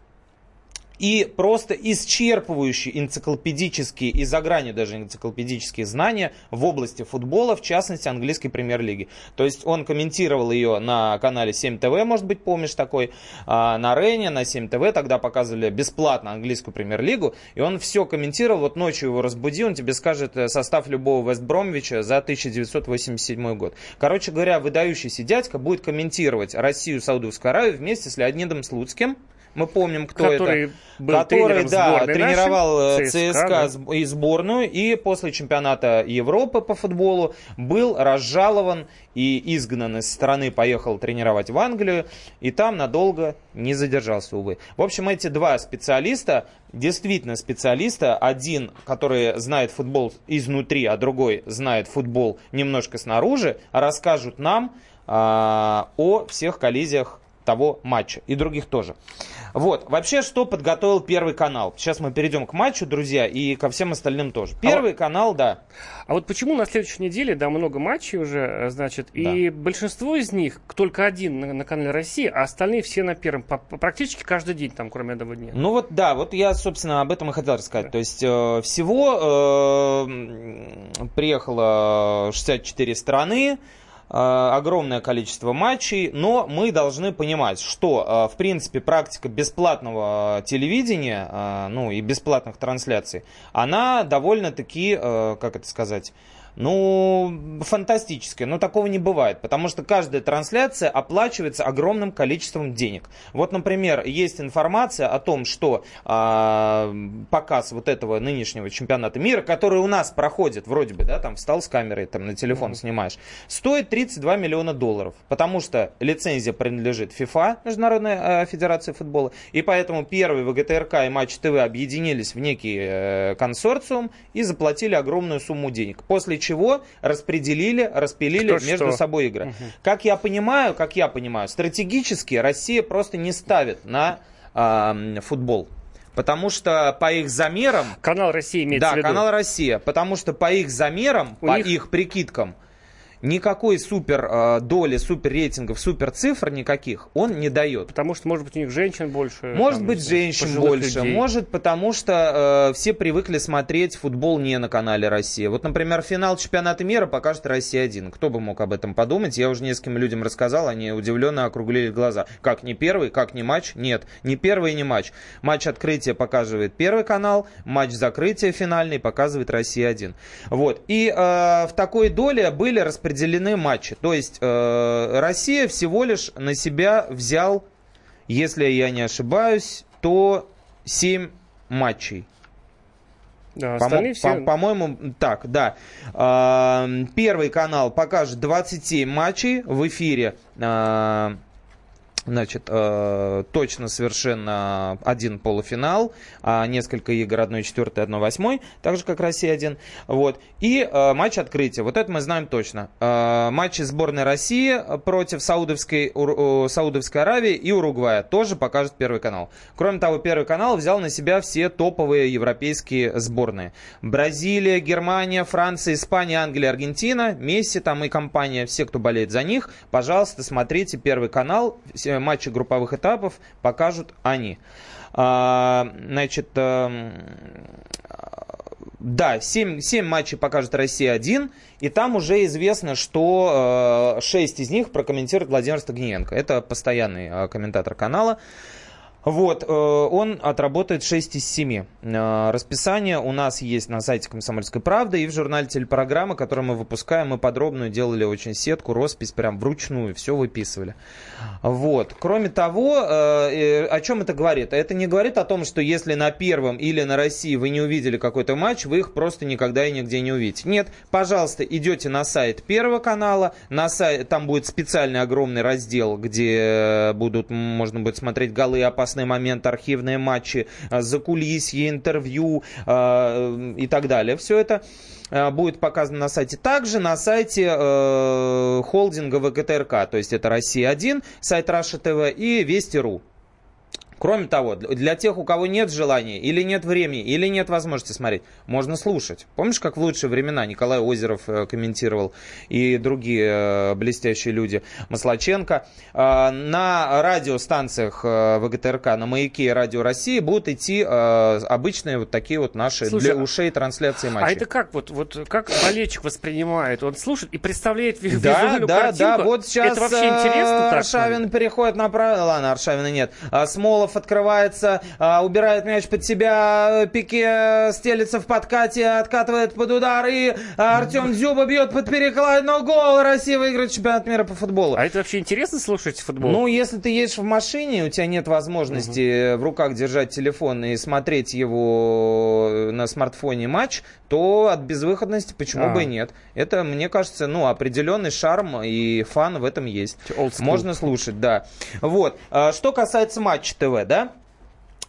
[0.99, 8.09] и просто исчерпывающие энциклопедические и за гранью даже энциклопедические знания в области футбола, в частности
[8.09, 9.09] английской премьер-лиги.
[9.37, 13.11] То есть он комментировал ее на канале 7 ТВ, может быть, помнишь такой,
[13.47, 18.61] а, на Рене, на 7 ТВ, тогда показывали бесплатно английскую премьер-лигу, и он все комментировал,
[18.61, 23.75] вот ночью его разбуди, он тебе скажет э, состав любого Вестбромвича за 1987 год.
[23.99, 29.17] Короче говоря, выдающийся дядька будет комментировать Россию, Саудовскую Аравию вместе с Леонидом Слуцким,
[29.57, 30.73] мы помним, кто Который это.
[30.99, 33.95] был который, да, тренировал нашей, э, ЦСКА, ЦСКА, да.
[33.97, 40.99] и сборную, и после чемпионата Европы по футболу был разжалован и изгнан из страны, поехал
[40.99, 42.07] тренировать в Англию,
[42.41, 44.59] и там надолго не задержался, увы.
[44.77, 51.89] В общем, эти два специалиста, действительно специалиста, один, который знает футбол изнутри, а другой знает
[51.89, 54.75] футбол немножко снаружи, расскажут нам
[55.07, 58.97] а, о всех коллизиях того матча и других тоже.
[59.57, 61.73] Вот, вообще, что подготовил Первый канал?
[61.79, 64.55] Сейчас мы перейдем к матчу, друзья, и ко всем остальным тоже.
[64.61, 65.61] Первый канал, да.
[66.07, 70.31] А вот почему на следующей неделе, да, много матчей уже, э, значит, и большинство из
[70.31, 73.45] них только один на, на канале России, а остальные все на первом.
[73.45, 75.53] По- по- практически каждый день там, кроме этого дня.
[75.55, 77.91] Ну вот да, вот я, собственно, об этом и хотел рассказать.
[77.91, 83.59] То есть э, всего э, приехало 64 страны,
[84.09, 91.69] огромное количество матчей, но мы должны понимать, что, э, в принципе, практика бесплатного телевидения, э,
[91.69, 96.13] ну и бесплатных трансляций, она довольно-таки, э, как это сказать,
[96.57, 103.05] ну, фантастическое, но такого не бывает, потому что каждая трансляция оплачивается огромным количеством денег.
[103.33, 106.95] Вот, например, есть информация о том, что а,
[107.31, 111.61] показ вот этого нынешнего чемпионата мира, который у нас проходит, вроде бы, да, там встал
[111.61, 117.59] с камерой, там на телефон снимаешь, стоит 32 миллиона долларов, потому что лицензия принадлежит FIFA,
[117.65, 123.35] Международная э, Федерация футбола, и поэтому первый ВГТРК и Матч ТВ объединились в некий э,
[123.39, 126.03] консорциум и заплатили огромную сумму денег.
[126.05, 128.97] После чего распределили, распилили Кто между что.
[128.97, 129.55] собой игры.
[129.83, 134.19] Как я понимаю, как я понимаю, стратегически Россия просто не ставит на
[134.55, 135.69] м, футбол.
[136.15, 139.09] Потому что по их замерам, Канал России имеется да, в виду.
[139.09, 142.55] канал Россия, потому что по их замерам, У по них- их прикидкам,
[143.27, 147.89] никакой супер э, доли, супер рейтингов, супер цифр никаких он не дает.
[147.89, 149.55] Потому что, может быть, у них женщин больше.
[149.55, 151.15] Может там, быть, женщин больше, людей.
[151.15, 155.51] может потому что э, все привыкли смотреть футбол не на канале Россия.
[155.51, 158.11] Вот, например, финал чемпионата мира покажет Россия-1.
[158.13, 159.37] Кто бы мог об этом подумать?
[159.37, 162.27] Я уже нескольким людям рассказал, они удивленно округлили глаза.
[162.41, 163.73] Как не первый, как не матч?
[163.75, 165.13] Нет, не первый не матч.
[165.43, 170.15] Матч открытия показывает первый канал, матч закрытия финальный показывает Россия-1.
[170.51, 170.83] Вот.
[170.87, 173.16] И э, в такой доле были распределены
[173.57, 173.97] матчи.
[174.01, 177.65] То есть э, Россия всего лишь на себя взял
[178.29, 180.51] если я не ошибаюсь, то
[180.85, 181.31] 7
[181.69, 182.25] матчей.
[183.55, 184.35] Да, остальные все...
[184.37, 185.77] по- По-моему, так, да.
[186.13, 190.37] А, Первый канал покажет 27 матчей в эфире.
[190.61, 191.37] а,
[192.27, 196.13] Значит, э, точно совершенно один полуфинал,
[196.43, 199.77] а несколько игр 1-4, 1-8, так же, как Россия-1.
[200.09, 200.41] Вот.
[200.61, 201.83] И э, матч открытия.
[201.83, 202.91] Вот это мы знаем точно.
[202.99, 206.13] Э, матчи сборной России против Саудовской,
[206.69, 209.51] Саудовской Аравии и Уругвая тоже покажет Первый канал.
[209.77, 213.73] Кроме того, Первый канал взял на себя все топовые европейские сборные.
[214.03, 219.71] Бразилия, Германия, Франция, Испания, Англия, Аргентина, Месси там и компания, все, кто болеет за них,
[219.93, 221.79] пожалуйста, смотрите Первый канал
[222.21, 224.59] матчи групповых этапов покажут они.
[225.13, 227.13] А, значит, эм,
[228.99, 231.51] да, 7, 7 матчей покажет Россия-1,
[231.81, 236.35] и там уже известно, что э, 6 из них прокомментирует Владимир Стагниенко.
[236.35, 238.39] Это постоянный э, комментатор канала.
[239.27, 241.85] Вот, э, он отработает 6 из 7.
[242.03, 246.77] Э, расписание у нас есть на сайте «Комсомольской правды» и в журнале телепрограммы, который мы
[246.77, 250.95] выпускаем, мы подробную делали очень сетку, роспись прям вручную, все выписывали.
[251.63, 252.15] Вот.
[252.17, 254.73] Кроме того, э, о чем это говорит?
[254.73, 258.19] Это не говорит о том, что если на первом или на России вы не увидели
[258.19, 260.69] какой-то матч, вы их просто никогда и нигде не увидите.
[260.69, 267.11] Нет, пожалуйста, идете на сайт Первого канала, на сайт, там будет специальный огромный раздел, где
[267.17, 273.87] будут, можно будет смотреть голы опасные опасный момент, архивные матчи, э, закулисье, интервью э, и
[273.87, 274.37] так далее.
[274.37, 274.83] Все это
[275.31, 276.57] э, будет показано на сайте.
[276.57, 283.23] Также на сайте э, холдинга ВКТРК, то есть это Россия-1, сайт Раша ТВ и Вести.ру.
[284.19, 288.43] Кроме того, для тех, у кого нет желания, или нет времени, или нет возможности смотреть,
[288.67, 289.47] можно слушать.
[289.57, 292.33] Помнишь, как в лучшие времена Николай Озеров э, комментировал
[292.71, 295.87] и другие э, блестящие люди, Маслаченко.
[296.15, 302.75] Э, на радиостанциях ВГТРК, на «Маяке» и «Радио России» будут идти обычные вот такие вот
[302.75, 304.49] наши Слушай, для ушей трансляции матчей.
[304.49, 307.03] А это как вот, вот как болельщик воспринимает?
[307.03, 309.19] Он слушает и представляет да, визуальную да, картинку?
[309.19, 311.53] Да, да, вот сейчас это вообще интересно Аршавин так?
[311.53, 312.07] переходит на...
[312.07, 313.33] Ладно, Аршавина нет.
[313.51, 319.91] А Смолов Смолов открывается, а, убирает мяч под себя, Пике стелится в подкате, откатывает под
[319.91, 324.97] удар, и Артем Дзюба бьет под перекладину, гол, Россия выиграет чемпионат мира по футболу.
[324.97, 326.51] А это вообще интересно слушать футбол?
[326.51, 329.61] Ну, если ты едешь в машине, у тебя нет возможности угу.
[329.61, 335.89] в руках держать телефон и смотреть его на смартфоне матч, то от безвыходности почему а.
[335.91, 336.31] бы и нет.
[336.55, 340.19] Это, мне кажется, ну, определенный шарм и фан в этом есть.
[340.59, 341.67] Можно слушать, да.
[342.01, 342.39] Вот.
[342.51, 344.33] А, что касается Матч ТВ, да?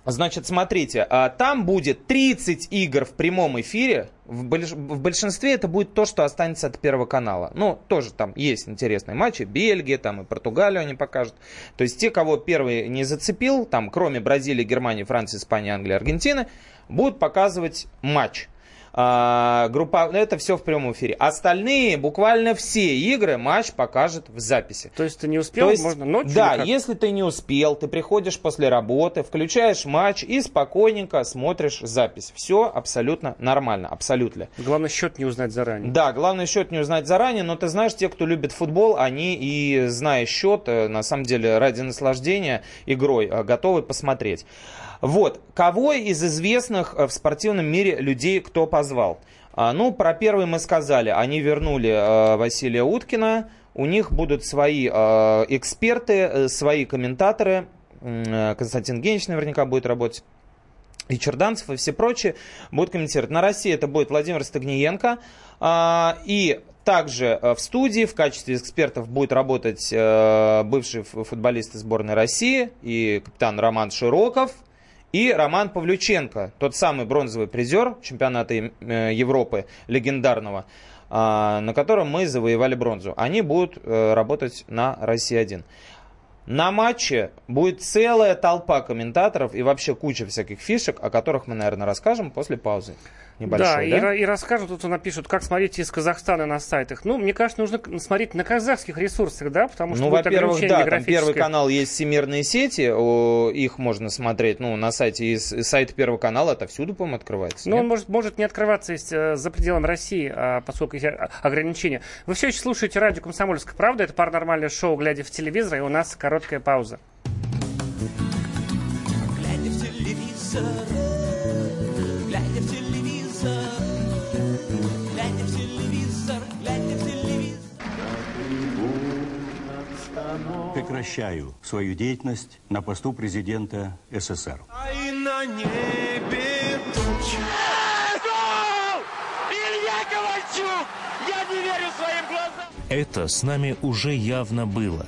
[0.09, 4.09] Значит, смотрите, а, там будет 30 игр в прямом эфире.
[4.25, 4.45] В
[4.99, 7.51] большинстве это будет то, что останется от Первого канала.
[7.55, 9.43] Ну, тоже там есть интересные матчи.
[9.43, 11.33] Бельгия, там и Португалию они покажут.
[11.75, 16.47] То есть те, кого первый не зацепил, там, кроме Бразилии, Германии, Франции, Испании, Англии, Аргентины,
[16.87, 18.47] будут показывать матч
[18.99, 21.13] а, группа, ну, это все в прямом эфире.
[21.13, 24.91] Остальные, буквально все игры матч покажет в записи.
[24.95, 26.33] То есть ты не успел, есть, можно ночью?
[26.33, 32.33] Да, если ты не успел, ты приходишь после работы, включаешь матч и спокойненько смотришь запись.
[32.35, 34.47] Все абсолютно нормально, абсолютно.
[34.57, 35.91] Главное счет не узнать заранее.
[35.91, 39.85] Да, главное счет не узнать заранее, но ты знаешь, те, кто любит футбол, они и
[39.89, 44.47] зная счет, э, на самом деле ради наслаждения игрой, э, готовы посмотреть.
[45.01, 49.19] Вот, кого из известных э, в спортивном мире людей кто позвал?
[49.53, 54.89] А, ну, про первый мы сказали, они вернули э, Василия Уткина, у них будут свои
[54.91, 57.67] э, эксперты, свои комментаторы,
[57.99, 60.23] Константин Генич наверняка будет работать
[61.09, 62.35] и Черданцев, и все прочие
[62.69, 63.31] будут комментировать.
[63.31, 65.17] На России это будет Владимир Стагниенко.
[65.59, 73.21] А, и также в студии в качестве экспертов будет работать бывший футболист сборной России и
[73.25, 74.51] капитан Роман Широков.
[75.17, 78.69] И Роман Павлюченко, тот самый бронзовый призер чемпионата э,
[79.15, 80.65] Европы легендарного,
[81.09, 83.15] а, на котором мы завоевали бронзу.
[83.17, 85.63] Они будут э, работать на России-1.
[86.47, 91.85] На матче будет целая толпа комментаторов и вообще куча всяких фишек, о которых мы, наверное,
[91.85, 92.93] расскажем после паузы
[93.39, 93.89] небольшой.
[93.89, 94.15] Да, да?
[94.15, 97.05] И, и расскажут, тут напишут, как смотреть из Казахстана на сайтах.
[97.05, 101.03] Ну, мне кажется, нужно смотреть на казахских ресурсах, да, потому что Ну, во-первых, да, там
[101.03, 106.17] первый канал есть всемирные сети, о, их можно смотреть, ну, на сайте, и сайт Первого
[106.17, 107.69] канала это всюду, по-моему, открывается.
[107.69, 111.07] Ну, он может, может не открываться есть, э, за пределами России, а, поскольку есть
[111.41, 112.01] ограничения.
[112.25, 115.89] Вы все еще слушаете радио «Комсомольская правда», это паранормальное шоу «Глядя в телевизор», и у
[115.89, 116.99] нас короткая пауза.
[119.37, 120.63] Глядя в телевизор,
[122.27, 123.63] глядя в телевизор,
[130.73, 134.61] Прекращаю свою деятельность на посту президента СССР.
[134.69, 136.79] А на небе.
[139.49, 140.87] Илья Ковальчук!
[141.27, 142.67] Я не верю своим глазам!
[142.89, 145.07] Это с нами уже явно было.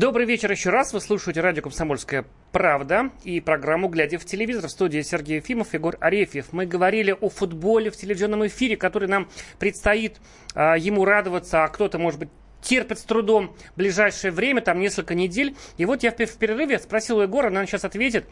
[0.00, 0.94] Добрый вечер еще раз.
[0.94, 5.98] Вы слушаете радио «Комсомольская правда» и программу «Глядя в телевизор» в студии Сергей Ефимов, Егор
[6.00, 6.54] Арефьев.
[6.54, 9.28] Мы говорили о футболе в телевизионном эфире, который нам
[9.58, 10.16] предстоит
[10.54, 12.30] а, ему радоваться, а кто-то, может быть,
[12.62, 15.54] терпит с трудом ближайшее время, там несколько недель.
[15.76, 18.24] И вот я в перерыве спросил у Егора, она сейчас ответит,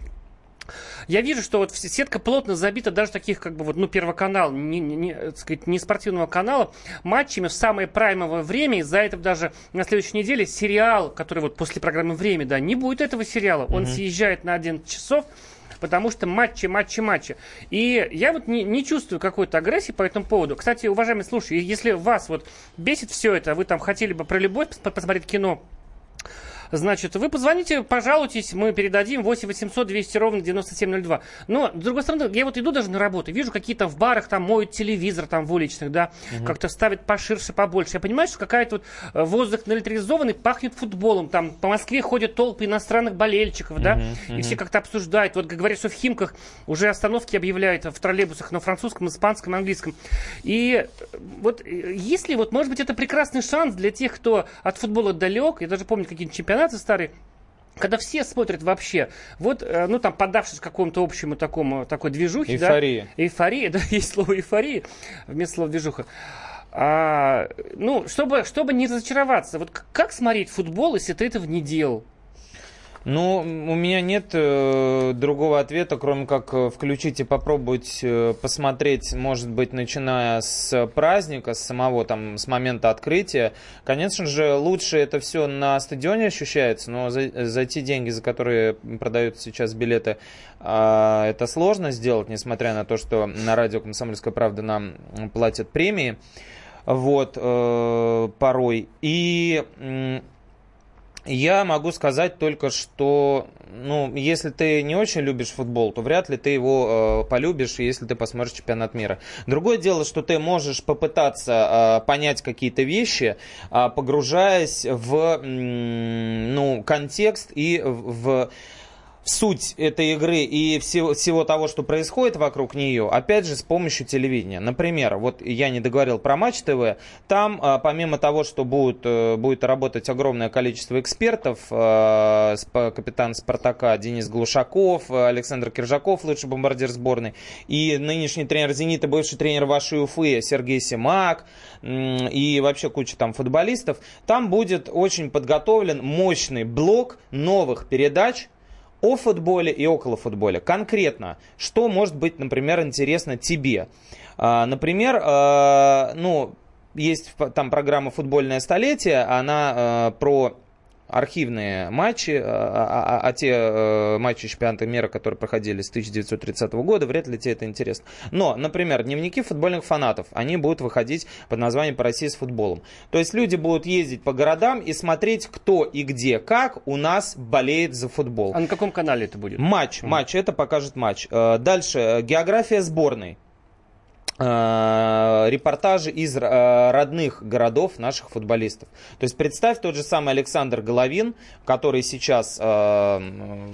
[1.06, 4.80] я вижу, что вот сетка плотно забита даже таких, как бы вот, ну, первоканал, не,
[4.80, 8.78] не, не, так сказать, не спортивного канала, матчами в самое праймовое время.
[8.80, 13.00] Из-за этого даже на следующей неделе сериал, который вот после программы «Время», да, не будет
[13.00, 13.64] этого сериала.
[13.66, 13.92] Он Мгм.
[13.92, 15.24] съезжает на 11 часов,
[15.80, 17.36] потому что матчи, матчи, матчи.
[17.70, 20.56] И я вот не, не чувствую какой-то агрессии по этому поводу.
[20.56, 22.46] Кстати, уважаемые слушатели, если вас вот
[22.76, 25.62] бесит все это, вы там хотели бы про любовь пос- посмотреть кино,
[26.72, 31.20] Значит, вы позвоните, пожалуйтесь, мы передадим 8 800 200 ровно 9702.
[31.46, 34.42] Но, с другой стороны, я вот иду даже на работу, вижу, какие-то в барах там
[34.42, 36.44] моют телевизор там в уличных, да, Мгм.
[36.44, 37.92] как-то ставят поширше, побольше.
[37.94, 41.28] Я понимаю, что какая-то вот э, воздух наэлектризованный, пахнет футболом.
[41.28, 44.42] Там по Москве ходят толпы иностранных болельщиков, да, Мгм, и мгм.
[44.42, 45.36] все как-то обсуждают.
[45.36, 46.34] Вот говорят, что в Химках
[46.66, 49.94] уже остановки объявляют в троллейбусах на французском, испанском, английском.
[50.42, 54.76] И э, вот э, если вот, может быть, это прекрасный шанс для тех, кто от
[54.78, 57.12] футбола далек, я даже помню какие-то чемпионаты старые,
[57.78, 62.68] когда все смотрят вообще, вот, э, ну, там, поддавшись какому-то общему такому, такой движухе, да?
[62.68, 63.08] Эйфории.
[63.16, 64.82] Эйфория, да, есть слово эйфория
[65.26, 66.06] вместо слова движуха.
[66.70, 72.04] А, ну, чтобы, чтобы не разочароваться, вот как смотреть футбол, если ты этого не делал?
[73.04, 79.14] Ну, у меня нет э, другого ответа, кроме как э, включить и попробовать э, посмотреть,
[79.14, 83.52] может быть, начиная с праздника, с самого там, с момента открытия.
[83.84, 88.74] Конечно же, лучше это все на стадионе ощущается, но за, за те деньги, за которые
[88.74, 90.16] продают сейчас билеты,
[90.60, 94.94] а, это сложно сделать, несмотря на то, что на радио «Комсомольская правда» нам
[95.32, 96.16] платят премии.
[96.84, 98.88] Вот, э, порой.
[99.02, 99.64] И...
[99.78, 100.22] м,
[101.28, 106.36] я могу сказать только, что, ну, если ты не очень любишь футбол, то вряд ли
[106.36, 109.18] ты его э, полюбишь, если ты посмотришь чемпионат мира.
[109.46, 113.36] Другое дело, что ты можешь попытаться э, понять какие-то вещи,
[113.70, 118.50] э, погружаясь в, м, ну, контекст и в, в
[119.28, 124.06] суть этой игры и всего, всего того, что происходит вокруг нее, опять же, с помощью
[124.06, 124.60] телевидения.
[124.60, 129.36] Например, вот я не договорил про Матч ТВ, там, а, помимо того, что будет, э,
[129.36, 136.88] будет работать огромное количество экспертов, э, капитан Спартака Денис Глушаков, э, Александр Киржаков, лучший бомбардир
[136.88, 137.34] сборной,
[137.66, 141.44] и нынешний тренер «Зенита», бывший тренер вашей Уфы Сергей Симак,
[141.82, 148.48] и вообще куча там футболистов, там будет очень подготовлен мощный блок новых передач,
[149.00, 150.60] о футболе и около футболя.
[150.60, 153.88] Конкретно, что может быть, например, интересно тебе?
[154.36, 156.54] А, Например, а, ну,
[156.94, 160.56] есть там программа «Футбольное столетие», она а, про
[161.08, 166.82] архивные матчи, а, а- а- а те э, матчи чемпионата мира, которые проходили с 1930
[166.82, 168.04] года, вряд ли тебе это интересно.
[168.30, 172.82] Но, например, дневники футбольных фанатов, они будут выходить под названием «По России с футболом».
[173.10, 177.36] То есть люди будут ездить по городам и смотреть, кто и где, как у нас
[177.36, 178.52] болеет за футбол.
[178.54, 179.58] А на каком канале это будет?
[179.58, 181.26] Матч, матч, это покажет матч.
[181.30, 183.38] Э, Дальше, э, география сборной.
[184.40, 188.88] Э, Репортажи из э, родных городов наших футболистов.
[189.18, 191.34] То есть представь тот же самый Александр Головин,
[191.64, 193.68] который сейчас, э,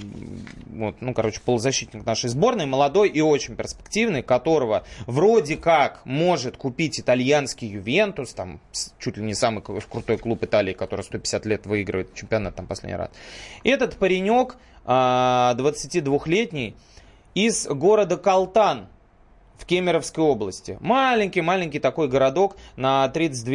[0.67, 6.99] вот, ну, короче, полузащитник нашей сборной, молодой и очень перспективный, которого вроде как может купить
[6.99, 8.59] итальянский Ювентус, там
[8.99, 12.97] чуть ли не самый кру- крутой клуб Италии, который 150 лет выигрывает чемпионат там последний
[12.97, 13.11] раз.
[13.65, 14.57] Этот паренек,
[14.87, 16.75] а, 22-летний,
[17.35, 18.87] из города Калтан
[19.57, 20.77] в Кемеровской области.
[20.81, 23.55] Маленький-маленький такой городок на 32,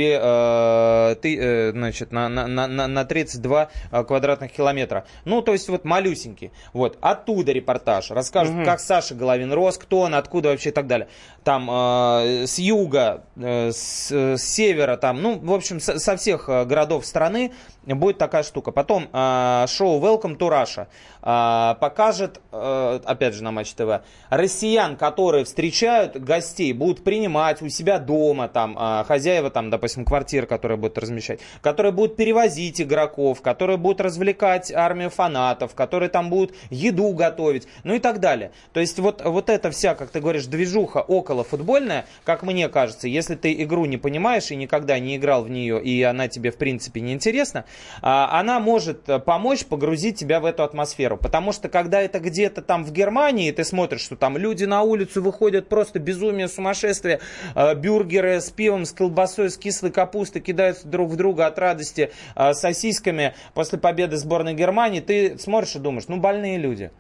[1.12, 5.06] э, ты, э, значит, на, на, на, на- на 32 э, квадратных километра.
[5.26, 6.52] Ну, то есть вот малюсенький.
[6.74, 8.12] Вот, оттуда репортаж.
[8.12, 8.66] Расскажут, Мгм.
[8.66, 11.10] как Саша Головин рос, кто он, откуда вообще и так далее.
[11.44, 16.16] Там э, с юга, э, с, э, с севера, там, ну, в общем, со, со
[16.18, 17.52] всех э, городов страны
[17.96, 18.72] будет такая штука.
[18.72, 20.88] Потом э, шоу Welcome to Russia
[21.22, 27.70] э, покажет, э, опять же на Матч ТВ, россиян, которые встречают гостей, будут принимать у
[27.70, 33.42] себя дома, там, а, хозяева, там, допустим, квартир, которые будут размещать, которые будут перевозить игроков,
[33.42, 38.52] которые будут развлекать армию фанатов, которые там будут еду готовить, ну и так далее.
[38.74, 43.08] То есть вот, вот эта вся, как ты говоришь, движуха около футбольная, как мне кажется,
[43.08, 46.58] если ты игру не понимаешь и никогда не играл в нее, и она тебе, в
[46.58, 47.66] принципе, не интересна,
[48.02, 51.18] она может помочь погрузить тебя в эту атмосферу.
[51.18, 55.22] Потому что, когда это где-то там в Германии, ты смотришь, что там люди на улицу
[55.22, 57.20] выходят просто безумие, сумасшествие,
[57.56, 62.12] а, бюргеры с пивом, с колбасой, с кислой капустой кидаются друг в друга от радости
[62.36, 66.92] а, сосисками после победы сборной Германии, ты смотришь и думаешь, ну больные люди.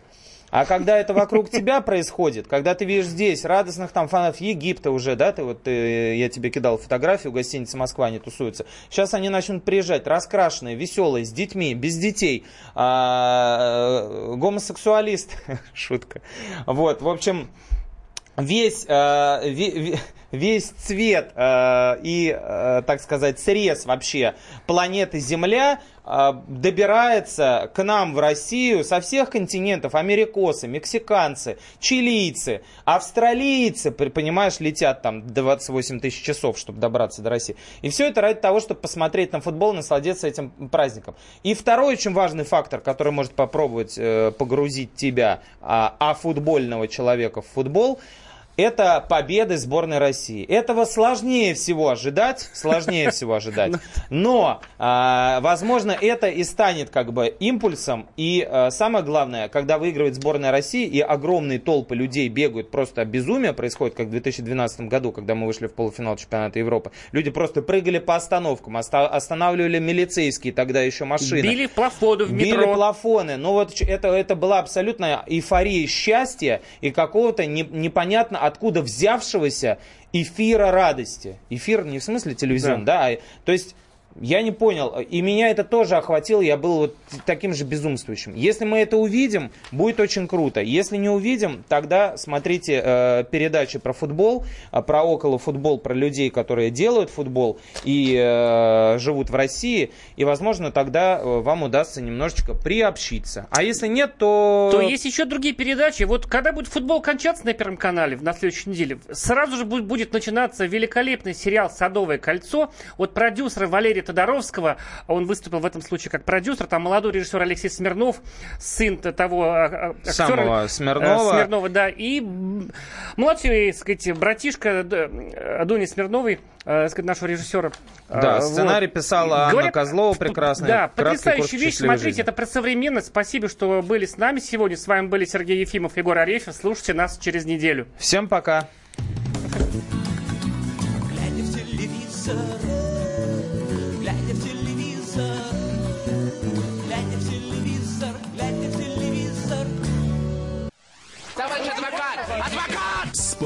[0.51, 5.15] А когда это вокруг тебя происходит, когда ты видишь здесь радостных там фанатов Египта уже,
[5.15, 8.65] да, ты вот ты, я тебе кидал фотографию, гостиница Москва, они тусуются.
[8.89, 12.45] Сейчас они начнут приезжать раскрашенные, веселые, с детьми, без детей,
[12.75, 15.31] а, гомосексуалист,
[15.73, 16.21] шутка.
[16.65, 17.49] Вот, в общем,
[18.37, 19.99] весь, э, весь
[20.31, 24.35] цвет э, и, э, так сказать, срез вообще
[24.67, 25.79] планеты Земля
[26.47, 29.93] добирается к нам в Россию со всех континентов.
[29.93, 37.55] Америкосы, мексиканцы, чилийцы, австралийцы, понимаешь, летят там 28 тысяч часов, чтобы добраться до России.
[37.83, 41.13] И все это ради того, чтобы посмотреть на футбол, насладиться этим праздником.
[41.43, 43.99] И второй очень важный фактор, который может попробовать
[44.35, 47.99] погрузить тебя, а, а футбольного человека в футбол–
[48.59, 50.45] это победы сборной России.
[50.45, 53.73] Этого сложнее всего ожидать, сложнее всего ожидать.
[54.09, 58.07] Но, а, возможно, это и станет как бы импульсом.
[58.17, 63.53] И а, самое главное, когда выигрывает сборная России и огромные толпы людей бегают, просто безумие
[63.53, 66.91] происходит, как в 2012 году, когда мы вышли в полуфинал чемпионата Европы.
[67.11, 71.41] Люди просто прыгали по остановкам, останавливали милицейские тогда еще машины.
[71.41, 72.61] Били плафоны в метро.
[72.61, 73.37] Били плафоны.
[73.37, 79.79] Ну вот это, это была абсолютная эйфория счастья и какого-то не, непонятно откуда взявшегося
[80.11, 81.37] эфира радости.
[81.49, 83.75] Эфир не в смысле телевизион, да, да а, то есть
[84.21, 84.99] я не понял.
[84.99, 86.41] И меня это тоже охватило.
[86.41, 86.95] Я был вот
[87.25, 88.35] таким же безумствующим.
[88.35, 90.61] Если мы это увидим, будет очень круто.
[90.61, 96.29] Если не увидим, тогда смотрите э, передачи про футбол, э, про около футбол, про людей,
[96.29, 99.91] которые делают футбол и э, живут в России.
[100.15, 103.47] И, возможно, тогда э, вам удастся немножечко приобщиться.
[103.51, 104.69] А если нет, то...
[104.71, 106.03] То есть еще другие передачи.
[106.03, 110.65] Вот когда будет футбол кончаться на Первом канале на следующей неделе, сразу же будет, начинаться
[110.65, 112.71] великолепный сериал «Садовое кольцо».
[112.97, 114.77] Вот продюсер Валерий Тодоровского.
[115.07, 116.65] Он выступил в этом случае как продюсер.
[116.65, 118.21] Там молодой режиссер Алексей Смирнов,
[118.59, 120.13] сын того а, а, актера.
[120.13, 121.33] Самого Смирнова.
[121.33, 121.89] Смирнова, да.
[121.89, 122.21] И
[123.15, 124.83] младший, так сказать, братишка
[125.65, 127.71] Дуни Смирновой, так сказать, нашего режиссера.
[128.09, 128.93] Да, сценарий вот.
[128.93, 130.67] писала Анна Говорят, Козлова прекрасная.
[130.67, 131.75] Да, потрясающая вещь.
[131.77, 132.23] Смотрите, жизни.
[132.23, 133.07] это про современность.
[133.07, 134.75] Спасибо, что были с нами сегодня.
[134.75, 136.55] С вами были Сергей Ефимов, Егор Арефьев.
[136.55, 137.87] Слушайте нас через неделю.
[137.97, 138.67] Всем пока.
[141.11, 142.35] Глядя в телевизор,